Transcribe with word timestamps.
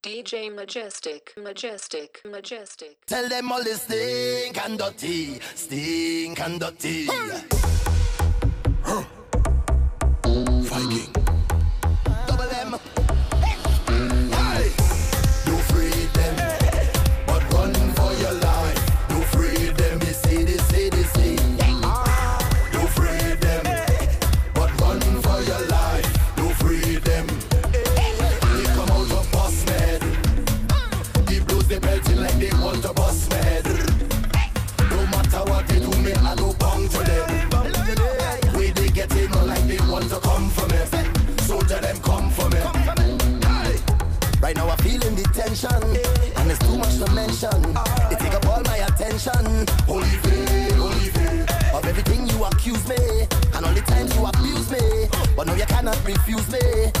DJ 0.00 0.54
Majestic, 0.54 1.34
Majestic, 1.36 2.20
Majestic. 2.24 2.98
Tell 3.06 3.28
them 3.28 3.50
all 3.50 3.64
this 3.64 3.82
stink 3.82 4.56
and 4.64 4.78
dirty, 4.78 5.40
stink 5.56 6.40
and 6.40 6.60
dirty. 6.60 7.08
attention, 45.64 45.96
and 46.36 46.50
it's 46.50 46.58
too 46.60 46.78
much 46.78 46.98
to 46.98 47.10
mention. 47.12 47.62
They 48.08 48.16
take 48.16 48.34
up 48.34 48.46
all 48.46 48.62
my 48.62 48.78
attention. 48.78 49.66
Holy 49.86 50.06
faith, 50.06 50.76
holy 50.76 51.10
faith. 51.10 51.74
Of 51.74 51.84
everything 51.86 52.28
you 52.28 52.44
accuse 52.44 52.88
me, 52.88 53.26
and 53.54 53.66
all 53.66 53.74
the 53.74 53.82
times 53.82 54.14
you 54.14 54.26
abuse 54.26 54.70
me, 54.70 55.08
but 55.36 55.46
no, 55.46 55.54
you 55.54 55.66
cannot 55.66 55.98
refuse 56.04 56.50
me. 56.50 56.92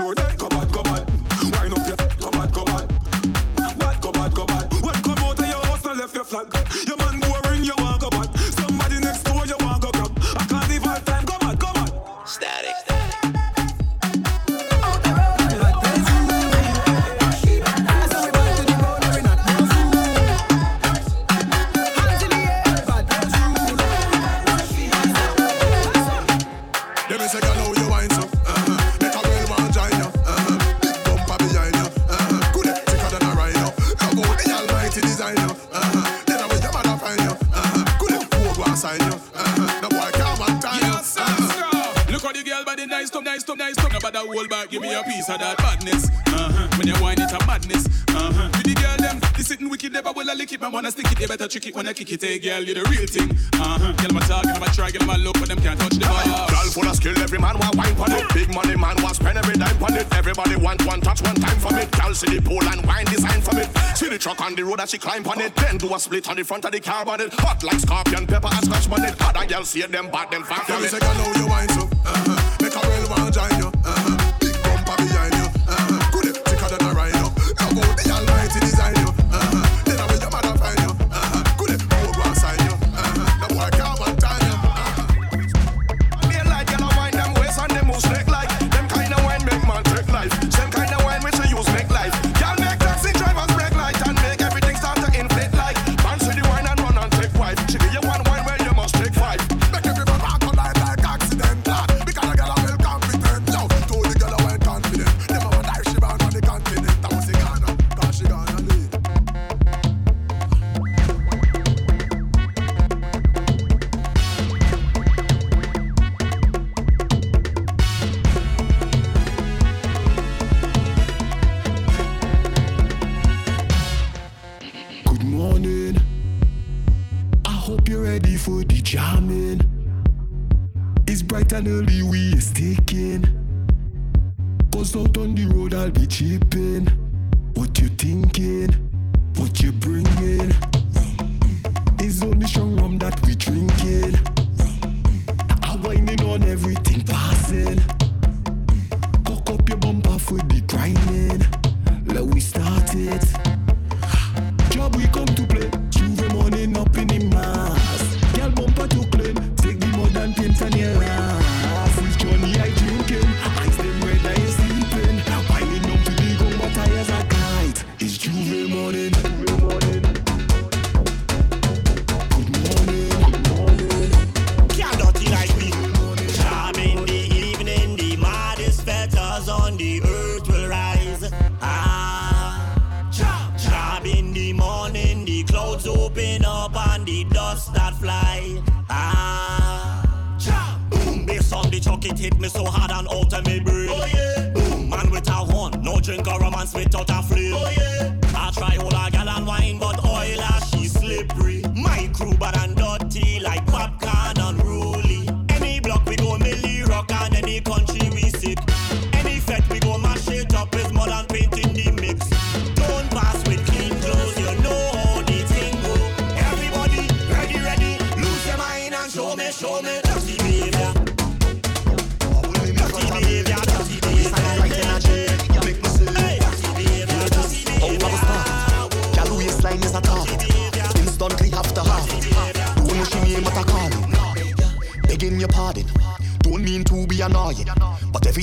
floor. 0.00 0.39
tricky 51.50 51.72
when 51.72 51.88
I 51.88 51.92
kick 51.92 52.12
it, 52.12 52.22
hey 52.22 52.38
girl, 52.38 52.62
you 52.62 52.74
the 52.74 52.86
real 52.86 53.06
thing. 53.10 53.28
Uh-huh. 53.58 53.90
Girl, 53.98 54.14
my 54.14 54.20
talk, 54.30 54.44
girl, 54.46 54.60
my 54.60 54.70
try, 54.70 54.90
girl, 54.90 55.04
my 55.04 55.16
look, 55.16 55.34
but 55.34 55.48
them 55.48 55.58
can't 55.58 55.78
touch 55.80 55.98
the 55.98 56.06
bar. 56.06 56.22
Girl 56.46 56.70
full 56.70 56.86
of 56.86 56.94
skill, 56.94 57.18
every 57.18 57.38
man 57.38 57.58
want 57.58 57.74
wine 57.74 57.96
on 57.98 58.12
it. 58.12 58.22
Big 58.32 58.54
money 58.54 58.76
man 58.76 58.94
want 59.02 59.16
spend 59.16 59.36
every 59.36 59.58
dime 59.58 59.82
on 59.82 59.94
it. 59.98 60.06
Everybody 60.14 60.54
want 60.54 60.86
one 60.86 61.00
touch, 61.00 61.20
one 61.22 61.34
time 61.34 61.58
for 61.58 61.74
it. 61.76 61.90
Girl 61.90 62.14
see 62.14 62.38
the 62.38 62.40
pool 62.40 62.62
and 62.62 62.86
wine 62.86 63.06
design 63.06 63.42
for 63.42 63.58
it. 63.58 63.68
See 63.98 64.08
the 64.08 64.18
truck 64.18 64.40
on 64.40 64.54
the 64.54 64.62
road 64.62 64.78
that 64.78 64.90
she 64.90 64.98
climb 64.98 65.26
on 65.26 65.40
it. 65.40 65.54
Then 65.56 65.76
do 65.76 65.92
a 65.92 65.98
split 65.98 66.30
on 66.30 66.36
the 66.36 66.44
front 66.44 66.64
of 66.64 66.70
the 66.70 66.80
car 66.80 67.02
on 67.08 67.20
it. 67.20 67.34
Hot 67.42 67.62
like 67.64 67.80
scorpion, 67.80 68.26
pepper 68.26 68.48
and 68.52 68.64
scotch 68.64 68.86
on 68.88 69.04
it. 69.04 69.14
Other 69.20 69.46
girl 69.46 69.64
see 69.64 69.82
them, 69.82 70.08
but 70.12 70.30
them 70.30 70.44
fat. 70.44 70.66
from 70.66 70.84
it. 70.84 70.90
Girl, 70.90 71.00
say, 71.00 71.00
girl, 71.00 71.14
know 71.18 71.34
you 71.34 71.48
wine 71.48 71.68
so 71.70 71.89
dust 187.50 187.74
that 187.74 187.94
fly. 187.94 188.62
Ah, 188.88 190.36
Cha! 190.38 190.78
boom! 190.90 191.26
Based 191.26 191.52
on 191.52 191.68
the 191.70 191.80
chuck, 191.80 192.04
it 192.04 192.18
hit 192.18 192.38
me 192.38 192.48
so 192.48 192.64
hard 192.64 192.90
and 192.92 193.08
alter 193.08 193.42
me 193.42 193.60
brain. 193.60 193.88
Oh 193.90 194.06
yeah, 194.14 194.50
boom! 194.50 194.88
Man 194.88 195.10
without 195.10 195.50
horn, 195.50 195.72
no 195.82 195.98
drink 196.00 196.26
or 196.28 196.38
romance 196.38 196.74
without 196.74 197.10
a 197.10 197.19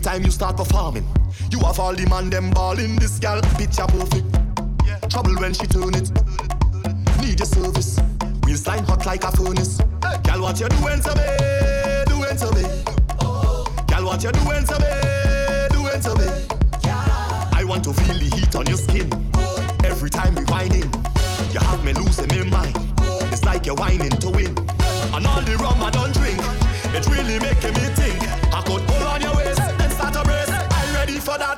time 0.07 0.24
you 0.24 0.31
start 0.31 0.56
performing, 0.56 1.06
you 1.51 1.59
have 1.59 1.81
all 1.81 1.94
the 1.94 2.07
man 2.07 2.30
them 2.30 2.50
balling. 2.51 2.95
This 2.95 3.19
gal 3.19 3.42
picture 3.59 3.86
perfect. 3.88 4.25
Trouble 5.12 5.36
when 5.36 5.54
she 5.54 5.68
turn 5.68 5.94
it. 5.95 6.07
Need 7.19 7.39
your 7.39 7.45
service. 7.45 8.00
Wheels 8.45 8.65
line 8.65 8.86
hot 8.86 9.06
like 9.06 9.25
a 9.25 9.31
furnace. 9.36 9.81
Girl, 10.24 10.42
what 10.44 10.62
you 10.62 10.69
doing 10.69 11.01
to 11.04 11.12
me? 11.12 11.27
Doing 12.07 12.38
to 12.39 12.48
me? 12.56 12.63
Girl, 13.92 14.06
what 14.07 14.24
you 14.24 14.31
doing 14.31 14.63
to 14.71 14.75
me? 14.80 14.92
Doing 15.75 16.00
to 16.00 16.13
me? 16.15 16.27
I 17.51 17.65
want 17.68 17.83
to 17.83 17.92
feel 17.92 18.18
the 18.18 18.31
heat 18.33 18.56
on 18.56 18.65
your 18.65 18.77
skin. 18.77 19.12
Every 19.83 20.09
time 20.09 20.36
we 20.36 20.44
whining, 20.45 20.88
you 21.51 21.59
have 21.59 21.83
me 21.83 21.92
losing 21.92 22.30
my 22.30 22.44
mind. 22.48 22.77
It's 23.33 23.44
like 23.44 23.65
you're 23.65 23.75
whining 23.75 24.15
to 24.24 24.30
win. 24.30 24.56
And 25.12 25.27
all 25.27 25.42
the 25.42 25.57
rum 25.59 25.83
I 25.83 25.89
don't 25.89 26.13
drink, 26.13 26.39
It's 26.95 27.09
really 27.09 27.39
making 27.39 27.74
me 27.75 27.86
think. 28.00 28.24
I 28.54 28.62
could 28.62 28.88
pull 28.88 29.04
on 29.04 29.19
your 29.19 29.36
waist. 29.36 29.56
I'm 30.15 30.94
ready 30.95 31.19
for 31.19 31.38
that. 31.38 31.56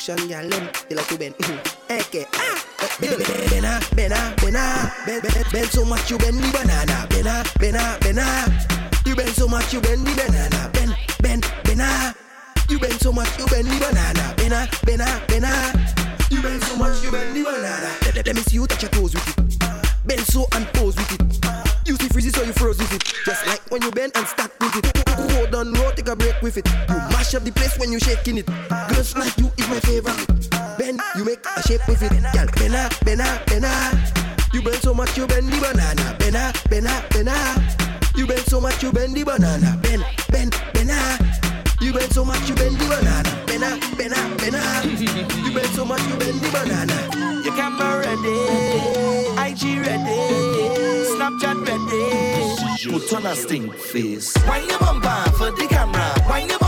cushion, 0.00 0.28
girl, 0.28 0.48
them 0.48 0.68
they 0.88 0.96
like 0.96 1.06
to 1.08 1.18
bend. 1.18 1.34
Mm-hmm. 1.36 1.92
Eke, 1.92 2.26
ah. 2.34 2.66
Bena, 3.00 3.80
bena, 3.94 4.34
bena, 4.40 4.92
bend, 5.04 5.22
bend, 5.52 5.68
so 5.68 5.84
much 5.84 6.10
you 6.10 6.18
bend 6.18 6.38
the 6.38 6.50
banana. 6.52 7.06
Bena, 7.10 7.42
ah, 7.44 7.52
bena, 7.58 7.78
ah, 7.80 7.98
bena, 8.00 8.22
ah. 8.24 9.02
you 9.04 9.14
bend 9.14 9.30
so 9.30 9.46
much 9.46 9.72
you 9.72 9.80
bend 9.80 10.06
the 10.06 10.14
banana. 10.14 10.70
Bend, 10.72 10.96
bend, 11.20 11.52
bena, 11.64 12.14
you 12.68 12.78
bend 12.78 13.00
so 13.00 13.12
much 13.12 13.38
you 13.38 13.46
bend 13.46 13.66
the 13.66 13.78
banana. 13.78 14.34
Bena, 14.36 14.68
bena, 14.84 15.22
bena, 15.28 15.52
you 16.30 16.40
bend 16.42 16.62
so 16.64 16.76
much 16.76 17.02
you 17.04 17.10
bend 17.10 17.36
the 17.36 17.42
banana. 17.44 17.90
Let, 18.02 18.14
let, 18.16 18.26
let 18.26 18.36
me 18.36 18.42
see 18.42 18.56
you 18.56 18.66
touch 18.66 18.82
your 18.82 18.90
toes 18.90 19.14
with 19.14 19.38
it. 19.38 20.06
Bend 20.06 20.20
so 20.20 20.46
and 20.52 20.66
pose 20.68 20.96
with 20.96 21.12
it. 21.20 21.69
You 21.90 21.96
see 21.96 22.06
freeze 22.06 22.26
it, 22.26 22.36
so 22.36 22.44
you 22.44 22.52
froze 22.52 22.78
with 22.78 22.92
it. 22.92 23.02
Just 23.26 23.44
like 23.48 23.68
when 23.68 23.82
you 23.82 23.90
bend 23.90 24.12
and 24.14 24.24
stack 24.24 24.52
with 24.60 24.76
it. 24.76 25.08
Hold 25.34 25.52
on, 25.56 25.72
roll, 25.72 25.90
take 25.90 26.06
a 26.06 26.14
break 26.14 26.40
with 26.40 26.56
it. 26.56 26.64
You 26.88 26.94
mash 27.10 27.34
up 27.34 27.42
the 27.42 27.50
place 27.50 27.76
when 27.78 27.90
you 27.90 27.98
shaking 27.98 28.38
it. 28.38 28.46
Girls 28.46 29.16
like 29.16 29.36
you 29.38 29.50
is 29.58 29.68
my 29.68 29.80
favorite. 29.80 30.24
Bend, 30.78 31.00
you 31.16 31.24
make 31.24 31.44
a 31.44 31.62
shape 31.66 31.80
with 31.88 32.00
it. 32.00 32.12
Girl, 32.32 32.46
bend 32.54 32.76
up, 32.76 32.94
bend. 33.02 33.66
You 34.54 34.62
bend 34.62 34.76
so 34.76 34.94
much, 34.94 35.18
you 35.18 35.26
bend 35.26 35.52
the 35.52 35.58
banana. 35.58 36.16
Bend 36.20 36.36
up, 36.36 37.10
bend. 37.10 37.28
You 38.16 38.24
bend 38.24 38.42
so 38.42 38.60
much, 38.60 38.80
you 38.84 38.92
bend 38.92 39.16
the 39.16 39.24
banana. 39.24 39.76
Bend, 39.82 40.04
bend, 40.30 40.54
bend 40.72 40.92
up. 40.92 41.49
You 41.80 41.94
bend 41.94 42.12
so 42.12 42.24
much, 42.24 42.46
you 42.48 42.54
bend 42.54 42.76
the 42.76 42.84
banana. 42.84 43.44
Bena, 43.46 43.78
bena, 43.96 44.36
bena. 44.36 44.60
you 45.44 45.54
bend 45.54 45.74
so 45.74 45.84
much, 45.84 46.02
you 46.02 46.16
bend 46.16 46.40
the 46.40 46.48
banana. 46.52 47.42
Your 47.42 47.54
camera 47.56 47.98
ready, 48.00 48.36
IG 49.50 49.80
ready, 49.80 50.20
Snapchat 51.10 51.56
ready. 51.66 52.92
Put 52.92 53.12
on 53.14 53.26
a 53.26 53.34
stink 53.34 53.74
face. 53.74 54.36
Wine 54.46 54.68
your 54.68 54.78
bumper 54.78 55.30
for 55.32 55.50
the 55.50 55.66
camera. 55.68 56.14
Wine 56.28 56.48
your 56.50 56.59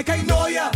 like 0.00 0.18
I 0.18 0.22
know 0.22 0.69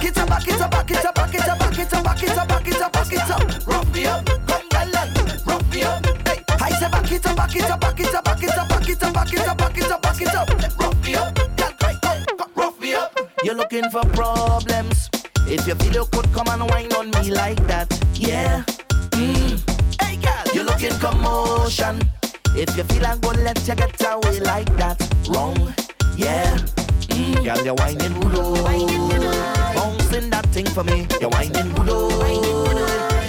Back 0.00 0.08
it 0.08 0.16
up, 0.16 0.28
back 0.30 0.48
up, 0.48 0.70
back 0.70 1.04
up, 1.04 1.14
back 1.14 1.34
up, 1.34 1.44
back 1.44 1.78
up, 1.78 2.04
back 2.04 2.38
up, 2.38 2.48
back 2.48 2.80
up, 2.80 2.92
back 2.92 3.30
up. 3.30 3.66
Rough 3.66 3.94
me 3.94 4.06
up, 4.06 4.24
come 4.24 4.68
gallant, 4.70 5.46
rough 5.46 5.74
me 5.74 5.82
up. 5.82 6.06
Hey, 6.26 6.42
I 6.48 6.70
say 6.70 6.88
back 6.88 7.12
up, 7.12 7.36
back 7.36 7.70
up, 7.70 7.80
back 7.80 8.00
up, 8.00 8.24
back 8.24 8.42
up, 8.42 8.68
back 8.70 8.88
up, 8.88 9.12
back 9.12 9.46
up, 9.46 9.58
back 9.58 9.90
up, 9.90 10.00
back 10.00 10.34
up. 10.34 10.80
Rough 10.80 11.04
me 11.04 11.14
up, 11.16 11.34
girl, 11.36 11.72
cry, 11.78 12.24
rough 12.56 12.80
me 12.80 12.94
up. 12.94 13.14
You're 13.44 13.54
looking 13.54 13.90
for 13.90 14.00
problems. 14.14 15.10
If 15.46 15.66
your 15.66 15.76
video 15.76 16.06
could 16.06 16.32
come 16.32 16.48
and 16.48 16.70
whine 16.70 16.90
on 16.94 17.10
me 17.10 17.30
like 17.30 17.60
that, 17.66 17.92
yeah. 18.14 18.64
Mm. 19.10 19.60
Hey, 20.00 20.16
girl, 20.16 20.54
you're 20.54 20.64
looking 20.64 20.98
commotion. 20.98 22.00
If 22.56 22.74
you 22.74 22.84
feel 22.84 23.02
like 23.02 23.20
gonna 23.20 23.42
let 23.42 23.68
you 23.68 23.74
get 23.74 24.00
away 24.00 24.40
like 24.40 24.74
that, 24.78 24.96
wrong, 25.28 25.74
yeah. 26.16 26.56
Mm. 27.10 27.44
Girl, 27.44 27.64
you're 27.66 27.74
whining 27.74 28.18
low 28.32 29.19
for 30.84 30.90
me. 30.94 31.06
You're 31.20 31.30
whining 31.30 31.72
good, 31.74 31.88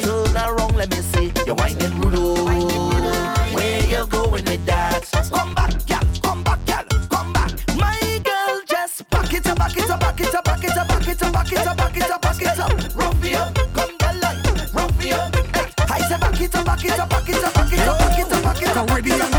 turn 0.04 0.38
around, 0.38 0.76
let 0.76 0.90
me 0.90 0.98
see. 0.98 1.32
You're 1.46 1.56
whining 1.56 2.00
good. 2.02 2.14
Where 3.56 3.84
you 3.88 4.06
going 4.08 4.44
with 4.46 4.66
that? 4.66 5.04
Come 5.32 5.54
back, 5.56 5.72
girl, 5.88 6.06
come 6.22 6.44
back, 6.44 6.66
girl, 6.66 7.08
come 7.10 7.34
back. 7.34 7.52
My 7.76 8.22
girl, 8.24 8.62
just 8.68 9.10
back 9.10 9.34
it 9.34 9.48
up, 9.48 9.58
back 9.58 9.78
it 9.78 9.90
up, 9.90 10.00
back 10.00 10.20
it 10.20 10.36
up, 10.36 10.44
back 10.44 10.64
it 10.64 10.78
up, 10.78 10.88
back 10.88 11.08
it 11.08 11.22
up, 11.22 11.34
back 11.34 11.52
it 11.52 11.68
up, 11.68 11.78
back 11.78 11.98
it 11.98 12.12
up, 12.12 12.22
back 12.22 12.42
it 12.42 12.60
up. 12.60 12.96
Rough 12.96 13.26
it 13.26 13.36
up, 13.36 13.56
come 13.74 13.98
girl, 13.98 14.16
like, 14.22 14.74
rough 14.74 15.06
it 15.06 15.14
up. 15.14 15.92
I 15.92 16.02
say 16.02 16.18
back 16.18 16.42
it 16.42 16.56
up, 16.56 16.66
back 16.66 16.86
it 16.86 17.00
up, 17.00 17.10
back 17.10 17.30
it 17.30 17.44
up, 17.44 17.54
back 17.54 17.74
it 17.74 17.88
up, 17.88 18.00
back 18.00 18.62
it 18.62 18.78
up, 18.78 18.88
back 18.88 19.06
it 19.08 19.22
up. 19.22 19.31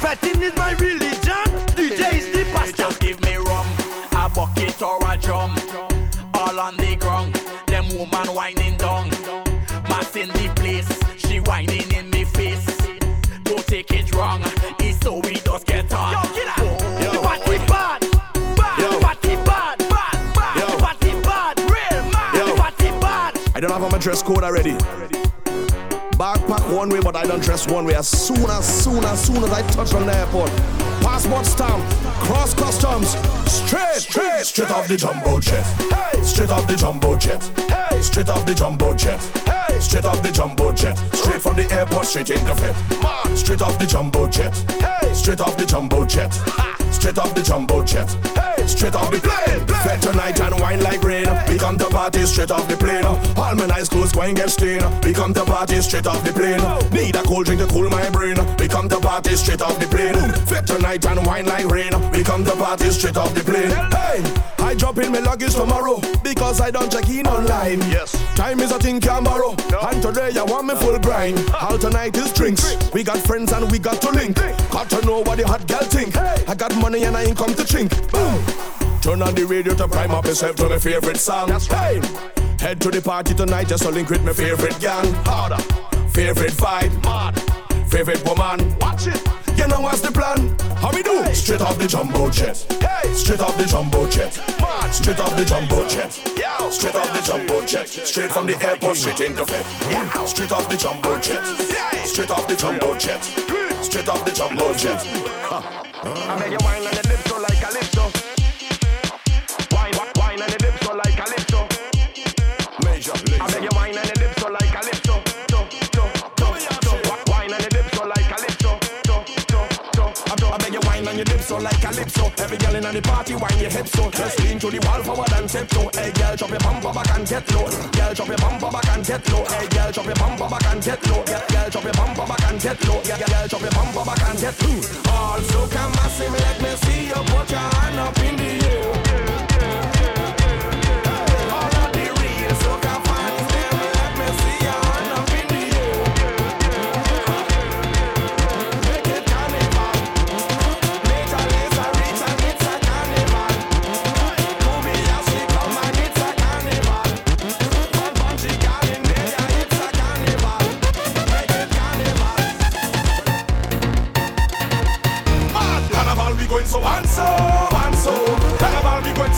Fetting 0.00 0.40
is 0.40 0.56
my 0.56 0.72
religion. 0.72 1.46
DJ 1.76 2.14
is 2.14 2.32
the 2.32 2.44
pastor. 2.54 2.84
Just 2.84 3.00
give 3.00 3.20
me 3.20 3.36
rum, 3.36 3.66
a 4.12 4.30
bucket 4.30 4.80
or 4.80 4.98
a 5.06 5.16
drum. 5.18 5.54
All 6.32 6.58
on 6.58 6.74
the 6.78 6.96
ground, 6.96 7.34
them 7.66 7.86
woman 7.98 8.34
whining 8.34 8.78
down. 8.78 9.10
Mass 9.90 10.16
in 10.16 10.28
the 10.28 10.50
place, 10.56 10.88
she 11.18 11.40
whining 11.40 11.92
in 11.92 12.08
me 12.08 12.24
face. 12.24 12.64
Don't 13.44 13.66
take 13.66 13.90
it 13.90 14.14
wrong, 14.14 14.40
it's 14.78 14.98
so 15.00 15.18
we 15.18 15.34
just 15.34 15.66
get 15.66 15.92
on. 15.92 16.12
Yo, 16.12 16.34
get 16.34 16.48
out. 16.58 16.78
The 17.12 17.18
party 17.20 17.58
bad, 17.66 18.00
bad. 18.56 18.78
The 18.80 18.98
party 19.04 19.36
bad, 19.44 19.78
bad, 19.90 20.34
bad. 20.34 20.56
Yo. 20.56 20.66
The 20.66 20.82
party 20.82 21.10
bad, 21.20 21.58
real 21.60 22.02
mad. 22.10 22.34
Yo. 22.34 22.56
Party 22.56 22.90
bad. 23.02 23.38
I 23.54 23.60
don't 23.60 23.70
have 23.70 23.92
my 23.92 23.98
dress 23.98 24.22
code 24.22 24.44
already. 24.44 24.78
Backpack 26.50 26.74
one 26.74 26.88
way, 26.88 27.00
but 27.00 27.14
I 27.14 27.22
don't 27.22 27.40
dress 27.40 27.68
one 27.68 27.84
way. 27.84 27.94
As 27.94 28.08
soon 28.08 28.50
as 28.50 28.84
soon 28.84 29.04
as 29.04 29.24
soon 29.24 29.36
as 29.36 29.52
I 29.52 29.62
touch 29.70 29.94
on 29.94 30.06
the 30.06 30.16
airport, 30.16 30.50
passport 31.00 31.46
stamp, 31.46 31.84
cross 32.24 32.54
customs, 32.54 33.10
straight, 33.48 34.00
straight, 34.00 34.44
straight 34.44 34.70
off 34.70 34.88
the 34.88 34.96
jumbo 34.96 35.38
jet. 35.38 35.64
Hey, 35.92 36.22
straight 36.22 36.50
off 36.50 36.66
the 36.66 36.76
jumbo 36.76 37.16
jet. 37.16 37.42
Hey, 37.70 38.02
straight 38.02 38.28
off 38.28 38.44
the 38.46 38.54
jumbo 38.54 38.94
jet. 38.94 39.20
Hey, 39.46 39.78
straight 39.78 40.04
off 40.04 40.22
the 40.22 40.32
jumbo 40.32 40.72
jet. 40.72 40.96
Straight 41.14 41.40
from 41.40 41.56
the 41.56 41.72
airport, 41.72 42.06
straight 42.06 42.30
into 42.30 42.54
fit. 42.56 42.74
Man, 43.00 43.36
straight 43.36 43.62
off 43.62 43.78
the 43.78 43.86
jumbo 43.86 44.28
jet. 44.28 44.56
Hey, 44.80 45.14
straight 45.14 45.40
off 45.40 45.56
the 45.56 45.66
jumbo 45.66 46.04
jet. 46.04 46.32
Straight 46.92 47.18
off 47.18 47.34
the 47.34 47.42
jumbo 47.42 47.82
jet. 47.84 48.08
Hey, 48.34 48.66
straight 48.66 48.94
off 48.94 49.10
the 49.10 49.18
plane. 49.18 49.66
Fed 49.82 50.02
tonight 50.02 50.40
and 50.40 50.60
wine 50.60 50.82
like 50.82 51.02
rain. 51.02 51.26
We 51.48 51.58
come 51.58 51.78
to 51.78 51.86
party 51.86 52.26
straight 52.26 52.50
off 52.50 52.68
the 52.68 52.76
plane. 52.76 53.04
All 53.04 53.54
my 53.54 53.66
nice 53.66 53.88
clothes 53.88 54.12
going 54.12 54.34
get 54.34 54.50
stained. 54.50 54.84
We 55.04 55.12
come 55.12 55.32
to 55.34 55.44
party 55.44 55.80
straight 55.80 56.06
off 56.06 56.22
the 56.24 56.32
plane. 56.32 56.60
Need 56.92 57.16
a 57.16 57.22
cold 57.22 57.46
drink 57.46 57.60
to 57.60 57.66
cool 57.68 57.88
my 57.88 58.08
brain. 58.10 58.36
We 58.58 58.68
come 58.68 58.88
to 58.88 59.00
party 59.00 59.36
straight 59.36 59.62
off 59.62 59.78
the 59.78 59.86
plane. 59.86 60.14
Fed 60.46 60.66
tonight 60.66 61.04
and 61.06 61.26
wine 61.26 61.46
like 61.46 61.66
rain. 61.66 61.92
We 62.10 62.22
come 62.22 62.44
to 62.44 62.52
party 62.56 62.90
straight 62.90 63.16
off 63.16 63.34
the 63.34 63.42
plane. 63.42 63.70
Hey, 63.90 64.22
I 64.70 64.74
drop 64.74 64.98
in 64.98 65.10
my 65.10 65.18
luggage 65.18 65.56
tomorrow 65.56 66.00
because 66.22 66.60
I 66.60 66.70
don't 66.70 66.92
check 66.92 67.08
in 67.08 67.26
online. 67.26 67.80
Yes, 67.90 68.12
time 68.36 68.60
is 68.60 68.70
a 68.70 68.78
thing 68.78 69.00
can 69.00 69.24
borrow. 69.24 69.56
And 69.82 70.00
today 70.00 70.30
I 70.38 70.44
want 70.44 70.68
me 70.68 70.76
full 70.76 70.96
grind. 71.00 71.44
All 71.60 71.76
tonight 71.76 72.16
is 72.16 72.32
drinks. 72.32 72.76
We 72.92 73.02
got 73.02 73.18
friends 73.18 73.50
and 73.50 73.68
we 73.72 73.80
got 73.80 74.00
to 74.02 74.10
link. 74.12 74.36
Got 74.70 74.88
to 74.90 75.04
know 75.04 75.22
what 75.22 75.38
the 75.38 75.44
hot 75.48 75.66
girl 75.66 75.80
think. 75.80 76.16
I 76.16 76.54
got 76.54 76.72
money 76.76 77.02
and 77.02 77.16
I 77.16 77.24
ain't 77.24 77.36
come 77.36 77.52
to 77.54 77.64
chink. 77.64 77.90
Boom. 78.12 79.00
Turn 79.00 79.20
on 79.22 79.34
the 79.34 79.44
radio 79.44 79.74
to 79.74 79.88
prime 79.88 80.12
up 80.12 80.24
yourself 80.24 80.54
to 80.56 80.68
my 80.68 80.78
favorite 80.78 81.16
song. 81.16 81.48
That's 81.48 81.68
right. 81.68 82.04
Head 82.60 82.80
to 82.82 82.92
the 82.92 83.02
party 83.02 83.34
tonight 83.34 83.66
just 83.66 83.82
to 83.82 83.90
link 83.90 84.08
with 84.08 84.22
my 84.22 84.32
favorite 84.32 84.78
gang. 84.78 85.12
Harder. 85.24 85.60
Favorite 86.10 86.52
vibe. 86.52 87.02
Mad. 87.02 87.90
Favorite 87.90 88.24
woman. 88.24 88.78
Watch 88.78 89.08
it. 89.08 89.39
You 89.60 89.68
know 89.68 89.82
what's 89.82 90.00
the 90.00 90.10
plan? 90.10 90.56
How 90.78 90.90
we 90.90 91.02
do? 91.02 91.22
Straight 91.34 91.60
off 91.60 91.78
the 91.78 91.86
jumbo 91.86 92.30
jet. 92.30 92.56
Hey. 92.80 93.12
Straight 93.12 93.40
off 93.40 93.58
the 93.58 93.66
jumbo 93.66 94.08
jet. 94.08 94.34
Mad. 94.58 94.90
Straight 94.90 95.20
off 95.20 95.36
the 95.36 95.44
jumbo 95.44 95.86
jet. 95.86 96.18
Yeah. 96.34 96.70
Straight 96.70 96.94
off 96.94 97.12
the 97.12 97.20
jumbo 97.20 97.66
jet. 97.66 97.86
Straight 97.86 98.32
from 98.32 98.46
the 98.46 98.56
airport 98.66 98.96
straight 98.96 99.20
into 99.20 99.44
bed. 99.44 99.66
Yeah. 99.90 100.24
Straight 100.24 100.50
off 100.52 100.66
the 100.70 100.78
jumbo 100.78 101.20
jet. 101.20 101.44
Straight 102.06 102.30
off 102.30 102.48
the 102.48 102.56
jumbo 102.56 102.96
jet. 102.96 103.22
Straight 103.84 104.08
off 104.08 104.24
the 104.24 104.32
jumbo 104.32 104.72
jet. 104.72 105.04
I 105.52 106.38
make 106.40 106.52
you 106.52 106.58
wine 106.64 106.86
on 106.86 106.94
the 106.94 107.09
so 121.50 121.58
like 121.58 121.80
calypso. 121.80 122.30
Every 122.38 122.58
girl 122.58 122.76
in 122.76 122.84
the 122.94 123.02
party 123.02 123.34
wine 123.34 123.58
your 123.58 123.70
hips 123.70 123.90
so. 123.90 124.08
Just 124.10 124.38
lean 124.42 124.58
to 124.60 124.70
the 124.70 124.78
wall 124.86 125.02
forward 125.02 125.32
and 125.34 125.48
tiptoe. 125.48 125.90
Hey 125.98 126.12
girl, 126.12 126.36
drop 126.36 126.50
your 126.50 126.62
bumper 126.62 126.92
back 126.94 127.10
and 127.14 127.26
get 127.26 127.44
low. 127.50 127.66
Girl, 127.96 128.12
drop 128.14 128.28
your 128.28 128.38
bumper 128.38 128.70
back 128.70 128.88
and 128.94 129.04
get 129.04 129.22
low. 129.32 129.44
Hey 129.50 129.66
girl, 129.74 129.90
drop 129.90 130.06
your 130.06 130.18
bumper 130.22 130.48
back 130.52 130.66
and 130.70 130.82
get 130.86 131.02
low. 131.10 131.22
Girl, 131.26 131.42
girl, 131.50 131.68
drop 131.70 131.84
your 131.84 131.96
bumper 131.98 132.26
back 132.30 132.44
and 132.46 132.60
get 132.62 132.78
low. 132.86 133.00
Girl, 133.02 133.22
girl, 133.30 133.46
drop 133.50 133.62
your 133.66 133.74
bumper 133.74 134.04
back 134.06 134.22
and 134.30 134.38
get 134.38 134.56
low. 134.62 134.78
Also, 135.10 135.60
come 135.74 135.92
massive, 135.98 136.34
let 136.38 136.56
me 136.62 136.72
see 136.82 137.02
you 137.10 137.20
put 137.34 137.50
your 137.50 137.66
hand 137.74 137.98
up 137.98 138.18
in 138.22 138.34
the 138.38 138.50
air. 138.70 139.29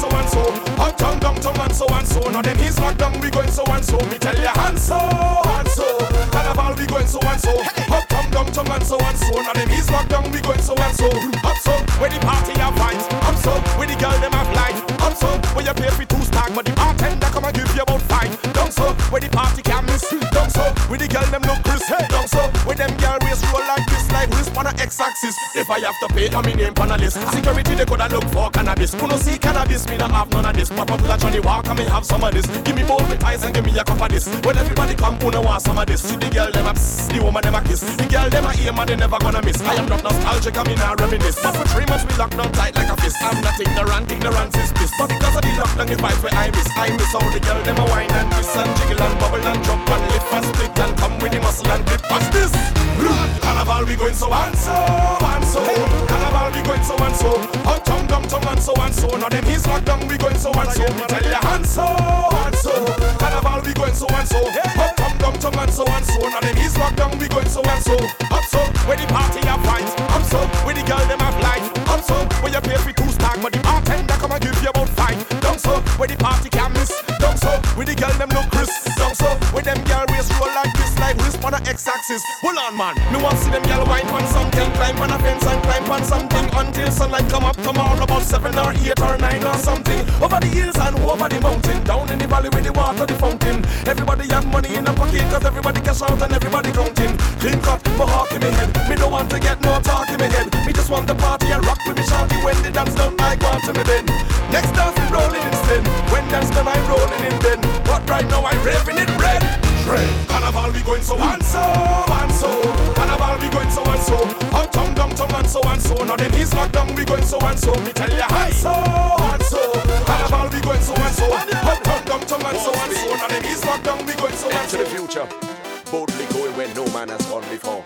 So 0.02 0.16
and 0.18 0.28
so. 0.28 0.42
Uptown, 0.82 1.18
downtown 1.20 1.60
and 1.60 1.74
so 1.74 1.86
and 1.86 2.06
so. 2.06 2.20
Now 2.30 2.42
them 2.42 2.58
he's 2.58 2.78
locked 2.78 2.98
down 2.98 3.20
we 3.20 3.30
going 3.30 3.50
so 3.50 3.62
and 3.66 3.84
so. 3.84 3.98
Me 4.10 4.18
tell 4.18 4.36
ya 4.36 4.52
and 4.66 4.78
so 4.78 4.98
and 4.98 5.68
so. 5.68 5.86
Carnival 6.34 6.74
we 6.74 6.86
going 6.86 7.06
so 7.06 7.20
and 7.22 7.40
so. 7.40 7.54
Uptown, 7.86 8.30
downtown 8.30 8.70
and 8.72 8.84
so 8.84 8.98
and 8.98 9.18
so. 9.18 9.34
Now 9.40 9.52
them 9.52 9.68
he's 9.68 9.88
locked 9.90 10.08
down 10.10 10.30
we 10.32 10.40
going 10.40 10.62
so 10.62 10.74
and 10.74 10.96
so. 10.96 11.06
Up 11.46 11.58
so 11.58 11.72
where 12.00 12.10
the 12.10 12.18
party 12.18 12.58
have 12.58 12.74
vibes. 12.74 13.06
Up 13.28 13.36
so 13.38 13.52
where 13.78 13.86
the 13.86 13.94
girl 13.94 14.18
them 14.18 14.32
have 14.32 14.50
light. 14.58 14.78
Up 15.02 15.14
so 15.14 15.28
where 15.54 15.61
on 24.62 24.74
a 24.74 24.80
X-axis. 24.80 25.34
If 25.54 25.68
I 25.70 25.80
have 25.80 25.98
to 26.00 26.08
pay, 26.14 26.30
I'm 26.30 26.46
in 26.46 26.56
name 26.56 26.74
on 26.78 26.90
a 26.90 26.96
list. 26.96 27.18
Security 27.34 27.74
they 27.74 27.84
coulda 27.84 28.08
look 28.08 28.24
for 28.30 28.50
cannabis. 28.50 28.94
Who 28.94 29.06
no 29.06 29.16
see 29.16 29.38
cannabis, 29.38 29.88
me 29.88 29.96
not 29.96 30.10
have 30.12 30.30
none 30.30 30.46
of 30.46 30.54
this. 30.54 30.70
Pop 30.70 30.90
up 30.90 31.02
like 31.02 31.20
Johnnie 31.20 31.40
Walker, 31.40 31.74
me 31.74 31.84
have 31.84 32.04
some 32.04 32.22
of 32.22 32.32
this. 32.32 32.46
Give 32.62 32.76
me 32.76 32.84
both 32.84 33.08
with 33.10 33.22
eyes 33.24 33.42
and 33.42 33.54
give 33.54 33.64
me 33.64 33.76
a 33.78 33.84
cup 33.84 34.00
of 34.00 34.08
this. 34.08 34.28
When 34.44 34.56
everybody 34.56 34.94
come, 34.94 35.18
who 35.18 35.30
no 35.30 35.42
want 35.42 35.62
some 35.62 35.78
of 35.78 35.86
this? 35.86 36.02
See 36.02 36.16
the 36.16 36.30
girl 36.30 36.50
them 36.52 36.66
a 36.66 36.74
pss, 36.74 37.08
the 37.10 37.22
woman 37.22 37.42
them 37.42 37.54
a 37.54 37.60
kiss. 37.62 37.80
The 37.80 38.06
girl 38.06 38.30
them 38.30 38.44
a 38.46 38.52
aim 38.54 38.78
and 38.78 38.88
they 38.88 38.96
never 38.96 39.18
gonna 39.18 39.42
miss. 39.42 39.60
I 39.62 39.74
am 39.74 39.88
not 39.88 40.02
nostalgic, 40.02 40.56
I'm 40.56 40.66
in 40.70 40.78
a 40.78 40.94
reminisce. 40.94 41.38
But 41.42 41.56
for 41.56 41.66
three 41.74 41.86
months 41.86 42.04
we 42.06 42.14
locked 42.14 42.36
down 42.36 42.52
tight 42.52 42.74
like 42.76 42.90
a 42.90 42.96
fist. 43.02 43.16
I'm 43.20 43.40
not 43.42 43.58
ignorant, 43.58 44.12
ignorance 44.12 44.56
is 44.56 44.72
bliss. 44.72 44.92
But 44.98 45.08
because 45.10 45.36
of 45.36 45.42
the 45.42 45.52
lockdown, 45.58 45.90
it 45.90 45.98
vibes 45.98 46.22
where 46.22 46.34
I 46.34 46.50
miss. 46.50 46.68
I 46.78 46.90
miss 46.94 47.14
all 47.14 47.30
the 47.30 47.40
girl 47.40 47.60
them 47.66 47.78
a 47.78 47.84
wine 47.90 48.10
and 48.10 48.30
twist 48.30 48.56
and 48.56 48.70
jiggle 48.78 49.02
and 49.02 49.18
bubble 49.18 49.42
and 49.42 49.60
jump 49.64 49.90
and 49.90 50.04
lift 50.12 50.32
and 50.32 50.44
split 50.46 50.78
and 50.78 50.92
come 50.98 51.18
with 51.18 51.32
the 51.32 51.40
muscle 51.40 51.66
and 51.66 51.84
grip. 51.86 52.02
Watch 52.10 52.30
this. 52.30 52.52
Carnival 53.42 53.84
we 53.86 53.96
going 53.96 54.14
so 54.14 54.30
and 54.52 54.60
so 54.60 54.72
and 55.24 55.44
so. 55.44 55.62
Carnival 56.06 56.52
we 56.52 56.62
going 56.66 56.82
so 56.84 56.96
and 56.96 57.16
so. 57.16 57.30
Uptown, 57.64 58.06
downtown 58.06 58.48
and 58.48 58.60
so 58.60 58.74
and 58.74 58.94
so. 58.94 59.08
Now 59.16 59.28
them 59.28 59.44
he's 59.44 59.66
locked 59.66 59.86
down 59.86 60.06
we 60.06 60.16
going 60.18 60.36
so 60.36 60.52
and 60.52 60.70
so. 60.70 60.82
Me 60.82 61.04
tell 61.08 61.24
ya 61.24 61.40
and 61.54 61.66
so 61.66 61.84
and 61.84 62.54
so. 62.56 62.72
Carnival 63.18 63.62
we 63.64 63.72
going 63.72 63.94
so 63.94 64.06
and 64.08 64.28
so. 64.28 64.38
Uptown, 64.38 65.18
downtown 65.18 65.58
and 65.58 65.72
so 65.72 65.84
and 65.86 66.04
so. 66.04 66.28
Now 66.28 66.40
them 66.40 66.56
he's 66.56 66.76
locked 66.76 66.96
down 66.96 67.18
we 67.18 67.28
going 67.28 67.48
so 67.48 67.62
and 67.62 67.82
so. 67.82 67.96
Up 68.30 68.44
so 68.44 68.58
where 68.86 68.96
the 68.96 69.06
party 69.06 69.40
have 69.46 69.60
vibes. 69.60 69.92
Up 70.12 70.22
so 70.24 70.38
where 70.64 70.74
the 70.74 70.82
girl 70.82 71.04
them 71.08 71.20
have 71.20 71.38
light. 71.40 71.64
Up 71.88 72.02
so 72.04 72.14
where 72.42 72.52
you 72.52 72.60
pay 72.60 72.76
for 72.76 72.92
two 72.92 73.08
stack, 73.08 73.40
but 73.40 73.52
the 73.52 73.60
bartender 73.60 74.14
come 74.14 74.32
and 74.32 74.42
give 74.42 74.62
you 74.62 74.70
about 74.70 74.88
five. 74.90 75.16
Down 75.40 75.58
so 75.58 75.80
where 75.96 76.08
the 76.08 76.16
party 76.16 76.50
can 76.50 76.72
miss. 76.72 77.21
Down 77.32 77.40
so 77.48 77.56
where 77.80 77.86
the 77.88 77.96
girl 77.96 78.12
them 78.20 78.28
look 78.36 78.44
Chris. 78.52 78.68
Down 79.00 79.14
so 79.16 79.24
where 79.56 79.64
them 79.64 79.80
girl 79.88 80.04
waist 80.12 80.28
roll 80.36 80.52
like 80.52 80.68
this, 80.76 80.92
like 81.00 81.16
wrist 81.24 81.40
on 81.40 81.56
a 81.56 81.60
X-axis. 81.64 82.20
Hold 82.44 82.60
on, 82.60 82.76
man. 82.76 82.92
Me 83.08 83.16
want 83.24 83.40
see 83.40 83.48
them 83.48 83.64
girl 83.64 83.88
wine 83.88 84.04
on 84.12 84.20
something, 84.28 84.68
climb 84.76 85.00
on 85.00 85.08
a 85.08 85.16
fence 85.16 85.46
and 85.48 85.62
climb 85.64 85.88
on 85.88 86.04
something 86.04 86.44
until 86.52 86.90
sunlight 86.92 87.24
come 87.32 87.48
up 87.48 87.56
tomorrow 87.56 88.04
about 88.04 88.20
seven 88.20 88.52
or 88.60 88.76
eight 88.76 89.00
or 89.00 89.16
nine 89.16 89.40
or 89.48 89.56
something. 89.56 90.04
Over 90.20 90.44
the 90.44 90.50
hills 90.52 90.76
and 90.76 90.92
over 91.00 91.24
the 91.24 91.40
mountain, 91.40 91.80
down 91.88 92.04
in 92.12 92.18
the 92.20 92.28
valley 92.28 92.50
with 92.52 92.68
the 92.68 92.72
water, 92.76 93.06
the 93.06 93.16
fountain. 93.16 93.64
Everybody 93.88 94.28
have 94.28 94.44
money 94.52 94.76
in 94.76 94.84
the 94.84 94.92
pocket, 94.92 95.24
cause 95.32 95.46
everybody 95.48 95.80
cash 95.80 96.02
out 96.02 96.20
and 96.20 96.32
everybody 96.36 96.68
counting. 96.68 97.16
Clean 97.40 97.56
cut, 97.64 97.80
my 97.96 98.04
heart 98.12 98.28
in 98.36 98.44
my 98.44 98.52
head. 98.60 98.76
Me 98.92 98.94
don't 99.00 99.10
want 99.10 99.30
to 99.32 99.40
get 99.40 99.56
no 99.64 99.80
talk 99.80 100.04
in 100.12 100.20
my 100.20 100.28
head. 100.28 100.52
Me 100.66 100.72
just 100.74 100.90
want 100.90 101.08
to 101.08 101.14
party 101.14 101.48
and 101.48 101.64
rock 101.64 101.80
with 101.88 101.96
me 101.96 102.04
shawty 102.04 102.44
when 102.44 102.60
the 102.60 102.70
dance 102.70 102.94
done. 102.94 103.16
I 103.24 103.40
go 103.40 103.48
to 103.56 103.72
me 103.72 103.82
then. 103.88 104.04
Next 104.52 104.76
dance 104.76 104.92
we 105.00 105.08
rolling 105.08 105.40
instead. 105.40 105.80
When 106.12 106.28
dance 106.28 106.50
done, 106.50 106.68
I 106.68 106.76
rolling 106.84 107.21
in 107.24 107.38
then. 107.40 107.60
But 107.84 108.08
right 108.08 108.26
now 108.26 108.44
I'm 108.44 108.60
raving 108.64 108.98
it 108.98 109.10
red. 109.20 109.42
Red. 109.86 110.28
Carnival 110.28 110.72
we 110.72 110.80
going 110.82 111.02
so 111.02 111.16
and 111.18 111.42
so 111.42 111.58
and 111.60 112.32
so. 112.32 112.50
Carnival 112.94 113.36
we 113.40 113.48
going 113.50 113.70
so 113.70 113.82
and 113.84 114.02
so. 114.02 114.16
Uptown, 114.56 114.94
downtown 114.94 115.34
and 115.34 115.48
so 115.48 115.60
and 115.64 115.82
so. 115.82 115.94
Now 116.04 116.16
them 116.16 116.32
he's 116.32 116.54
locked 116.54 116.72
down 116.72 116.94
we 116.94 117.04
going 117.04 117.24
so 117.24 117.38
and 117.40 117.58
so. 117.58 117.74
Me 117.82 117.92
tell 117.92 118.10
ya 118.10 118.26
and 118.30 118.54
so 118.54 118.72
and 118.72 119.42
so. 119.42 119.60
Carnival 120.06 120.48
we 120.52 120.60
going 120.60 120.80
so 120.80 120.94
and 120.94 121.14
so. 121.14 121.26
Uptown, 121.32 122.04
downtown 122.06 122.46
and 122.46 122.58
so 122.58 122.72
and 122.72 122.92
so. 122.92 123.14
Now 123.16 123.28
them 123.28 123.42
he's 123.42 123.64
locked 123.64 123.84
down 123.84 124.06
we 124.06 124.14
going 124.14 124.34
so 124.34 124.48
and 124.50 124.58
Into 124.58 124.70
so. 124.70 124.78
the 124.78 124.86
future, 124.86 125.26
boldly 125.90 126.26
going 126.32 126.56
where 126.56 126.72
no 126.74 126.86
man 126.92 127.08
has 127.08 127.24
gone 127.26 127.44
before. 127.50 127.82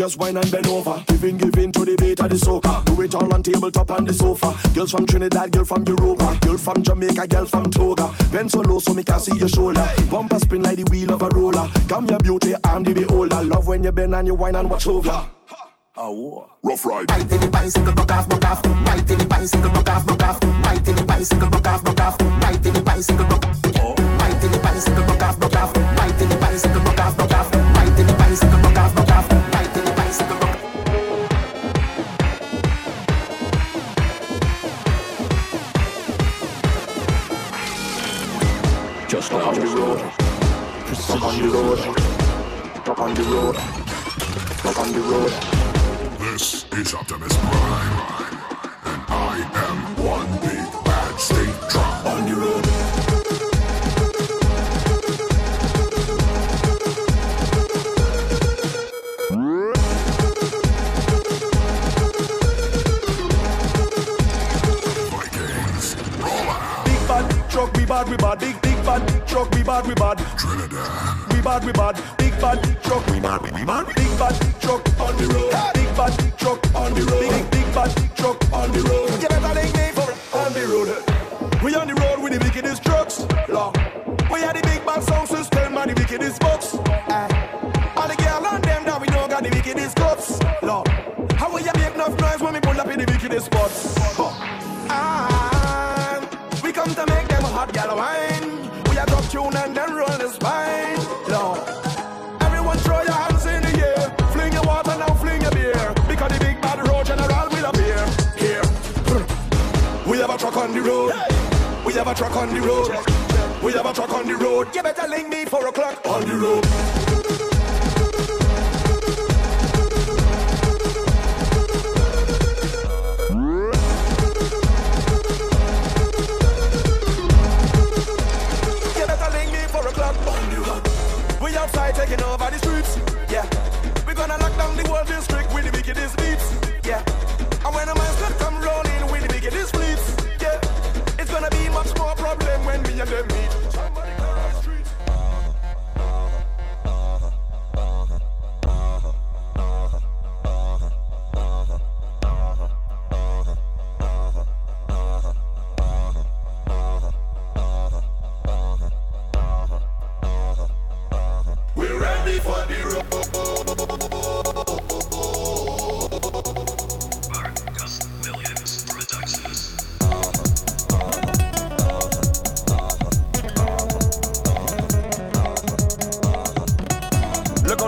Just 0.00 0.16
wine 0.16 0.34
and 0.34 0.50
bend 0.50 0.66
over. 0.68 1.04
Giving, 1.08 1.36
giving 1.36 1.72
to 1.72 1.84
the 1.84 1.94
beat 1.96 2.18
of 2.20 2.30
the 2.30 2.36
soca. 2.36 2.82
Do 2.86 3.02
it 3.02 3.14
all 3.14 3.34
on 3.34 3.42
tabletop 3.42 3.90
on 3.90 4.06
the 4.06 4.14
sofa. 4.14 4.56
Girls 4.72 4.92
from 4.92 5.04
Trinidad, 5.04 5.52
girl 5.52 5.66
from 5.66 5.84
Europa. 5.84 6.38
Girl 6.40 6.56
from 6.56 6.82
Jamaica, 6.82 7.28
girl 7.28 7.44
from 7.44 7.70
Toga. 7.70 8.10
Bend 8.32 8.50
so 8.50 8.60
low 8.60 8.78
so 8.78 8.94
me 8.94 9.04
can 9.04 9.20
see 9.20 9.36
your 9.36 9.48
shoulder. 9.50 9.86
Bumper 10.10 10.38
spin 10.38 10.62
like 10.62 10.78
the 10.78 10.84
wheel 10.84 11.12
of 11.12 11.20
a 11.20 11.28
roller. 11.28 11.68
Come 11.86 12.06
your 12.06 12.18
beauty, 12.18 12.54
I'm 12.64 12.82
the 12.82 12.94
beholder. 12.94 13.42
Love 13.42 13.66
when 13.66 13.84
you 13.84 13.92
bend 13.92 14.14
and 14.14 14.26
you 14.26 14.34
wine 14.34 14.54
and 14.54 14.70
watch 14.70 14.86
over. 14.86 15.28
Oh. 15.98 16.48
Rough 16.62 16.86
ride. 16.86 17.10
Right 17.10 17.30
in 17.30 17.40
the 17.40 17.48
bicycle, 17.48 17.92
buck 17.92 18.10
off, 18.10 18.26
buck 18.26 18.44
off. 18.46 18.64
Right 18.64 19.10
in 19.10 19.18
the 19.18 19.26
bicycle, 19.26 19.70
buck 19.70 19.88
off, 19.90 20.06
buck 20.06 20.22
off. 20.22 20.42
Right 20.64 20.88
in 20.88 20.96
the 20.96 21.04
bicycle, 21.04 21.50
buck 21.50 21.66
off, 21.66 21.84
buck 21.84 22.00
off. 22.00 22.20
Right 22.20 22.66
in 22.66 22.72
the 22.72 22.80
bicycle, 22.80 23.26
buck 23.26 23.44
Right 23.44 24.44
in 24.44 24.50
the 24.50 24.60
bicycle, 24.62 25.04
buck 25.04 25.22
off, 25.22 25.40
buck 25.40 25.56
off. 25.56 25.79
The 43.22 43.30
road, 43.34 43.56
up 43.56 44.78
on 44.78 44.92
the 44.92 45.00
road. 45.00 45.32
This 46.20 46.64
is 46.72 46.94
Optimus 46.94 47.36
Prime, 47.36 47.98
and 48.84 49.02
I 49.08 49.36
am 49.68 49.78
one 50.02 50.30
big 50.40 50.84
bad 50.84 51.20
state 51.20 51.54
drop 51.68 52.06
on 52.06 52.24
the 52.28 52.34
road. 52.36 52.64
Big 66.84 67.08
bad 67.08 67.28
big 67.28 67.48
truck, 67.50 67.76
we 67.76 67.84
bad, 67.84 68.08
we 68.08 68.16
bad. 68.16 68.38
Big, 68.38 68.62
big 68.62 68.69
bad, 68.90 69.06
big 69.12 69.26
truck, 69.26 69.50
we 69.54 69.62
bad, 69.62 69.86
we 69.86 69.94
bad. 69.94 70.18
Trinidad. 70.38 71.32
We 71.32 71.40
bad, 71.40 71.64
we 71.64 71.72
bad. 71.72 71.94
Big 72.18 72.40
bad, 72.40 72.62
big 72.62 72.82
truck, 72.82 73.06
we 73.06 73.20
bad, 73.20 73.42
we 73.42 73.64
bad. 73.64 73.86
Big 73.94 74.18
bad, 74.18 74.40
big 74.40 74.60
truck 74.60 74.82
on 75.00 75.16
the 75.16 75.26
road. 75.34 75.74
Big 75.74 75.96
bad, 75.96 76.16
big 76.18 76.36
truck 76.36 76.74
on 76.74 76.94
the 76.94 77.02
road. 77.02 77.20
Big, 77.20 77.50
big 77.50 77.74
bad, 77.74 77.94
big 77.94 78.14
truck 78.14 78.52
on 78.52 78.72
the 78.72 78.82
road. 78.82 79.20
Get 79.20 79.32
a 79.32 79.54
name 79.54 79.94
for 79.94 80.10
it 80.10 80.18
on 80.34 80.52
the 80.52 80.64
road. 80.72 81.62
We 81.62 81.74
on 81.74 81.86
the 81.86 81.94
road 81.94 82.22
with 82.22 82.32
the 82.32 82.40
wickedest 82.44 82.82
trucks. 82.82 83.20
Law. 83.48 83.72
We 84.32 84.40
had 84.40 84.56
the 84.56 84.62
big 84.62 84.84
bad 84.84 85.02
sound 85.04 85.28
system 85.28 85.76
and 85.76 85.90
the 85.90 85.94
wickedest 85.94 86.40
box. 86.40 86.74
Uh, 86.74 87.28
all 87.96 88.08
the 88.08 88.16
girl 88.16 88.46
and 88.46 88.64
them 88.64 88.84
that 88.84 89.00
we 89.00 89.06
know 89.08 89.28
got 89.28 89.42
the 89.44 89.50
wickedest 89.50 89.96
cups. 89.96 90.40
Law. 90.62 90.82
How 91.36 91.52
will 91.52 91.60
you 91.60 91.72
make 91.76 91.94
enough 91.94 92.18
noise 92.18 92.40
when 92.40 92.54
we 92.54 92.60
pull 92.60 92.80
up 92.80 92.88
in 92.88 92.98
the 92.98 93.06
wickedest 93.06 93.46
spots? 93.46 93.94
Huh. 94.16 94.32
And 94.90 96.62
we 96.62 96.72
come 96.72 96.92
to 96.94 97.06
make 97.06 97.28
them 97.28 97.44
hot 97.44 97.72
gal 97.72 97.96
wine 97.96 98.39
tune 99.30 99.56
and 99.56 99.76
then 99.76 99.94
roll 99.94 100.18
the 100.18 100.28
spine. 100.28 100.98
Now, 101.28 101.54
everyone 102.40 102.78
throw 102.78 103.00
your 103.02 103.12
hands 103.12 103.46
in 103.46 103.62
the 103.62 103.74
air. 103.86 104.02
Fling 104.32 104.52
your 104.52 104.64
water 104.64 104.96
now, 104.98 105.14
fling 105.14 105.40
your 105.40 105.52
beer. 105.52 105.94
Because 106.08 106.32
the 106.32 106.38
big 106.40 106.60
bad 106.60 106.78
road 106.88 107.06
general 107.06 107.48
will 107.48 107.66
appear. 107.70 108.00
Here, 108.42 108.62
we 110.10 110.18
have 110.18 110.30
a 110.30 110.36
truck 110.36 110.56
on 110.56 110.72
the 110.72 110.82
road. 110.82 111.12
We 111.86 111.92
have 111.94 112.08
a 112.08 112.14
truck 112.14 112.36
on 112.36 112.52
the 112.52 112.60
road. 112.60 112.90
We 113.62 113.72
have 113.72 113.86
a 113.86 113.92
truck 113.92 114.12
on 114.12 114.26
the 114.26 114.34
road. 114.34 114.74
You 114.74 114.82
better 114.82 115.06
link 115.06 115.28
me 115.28 115.44
four 115.44 115.66
o'clock 115.68 116.04
on 116.06 116.26
the 116.26 116.34
road. 116.34 117.19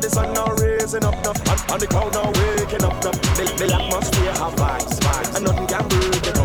the 0.03 0.11
sun 0.11 0.32
now 0.32 0.53
raising 0.55 1.05
up 1.05 1.14
now, 1.22 1.30
and, 1.30 1.70
and 1.70 1.80
the 1.80 1.86
cloud 1.86 2.12
now 2.12 2.26
waking 2.26 2.84
up 2.84 2.92
now. 3.05 3.12
The, 3.38 3.44
the 3.57 3.72
atmosphere 3.72 4.32
have 4.32 4.55
vibes, 4.57 4.98
vibes, 4.98 5.36
and 5.36 5.44
nothing 5.44 5.66
can 5.68 5.88
break 5.88 6.26
it 6.26 6.41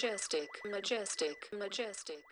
Majestic, 0.00 0.48
Majestic, 0.64 1.48
Majestic. 1.58 2.28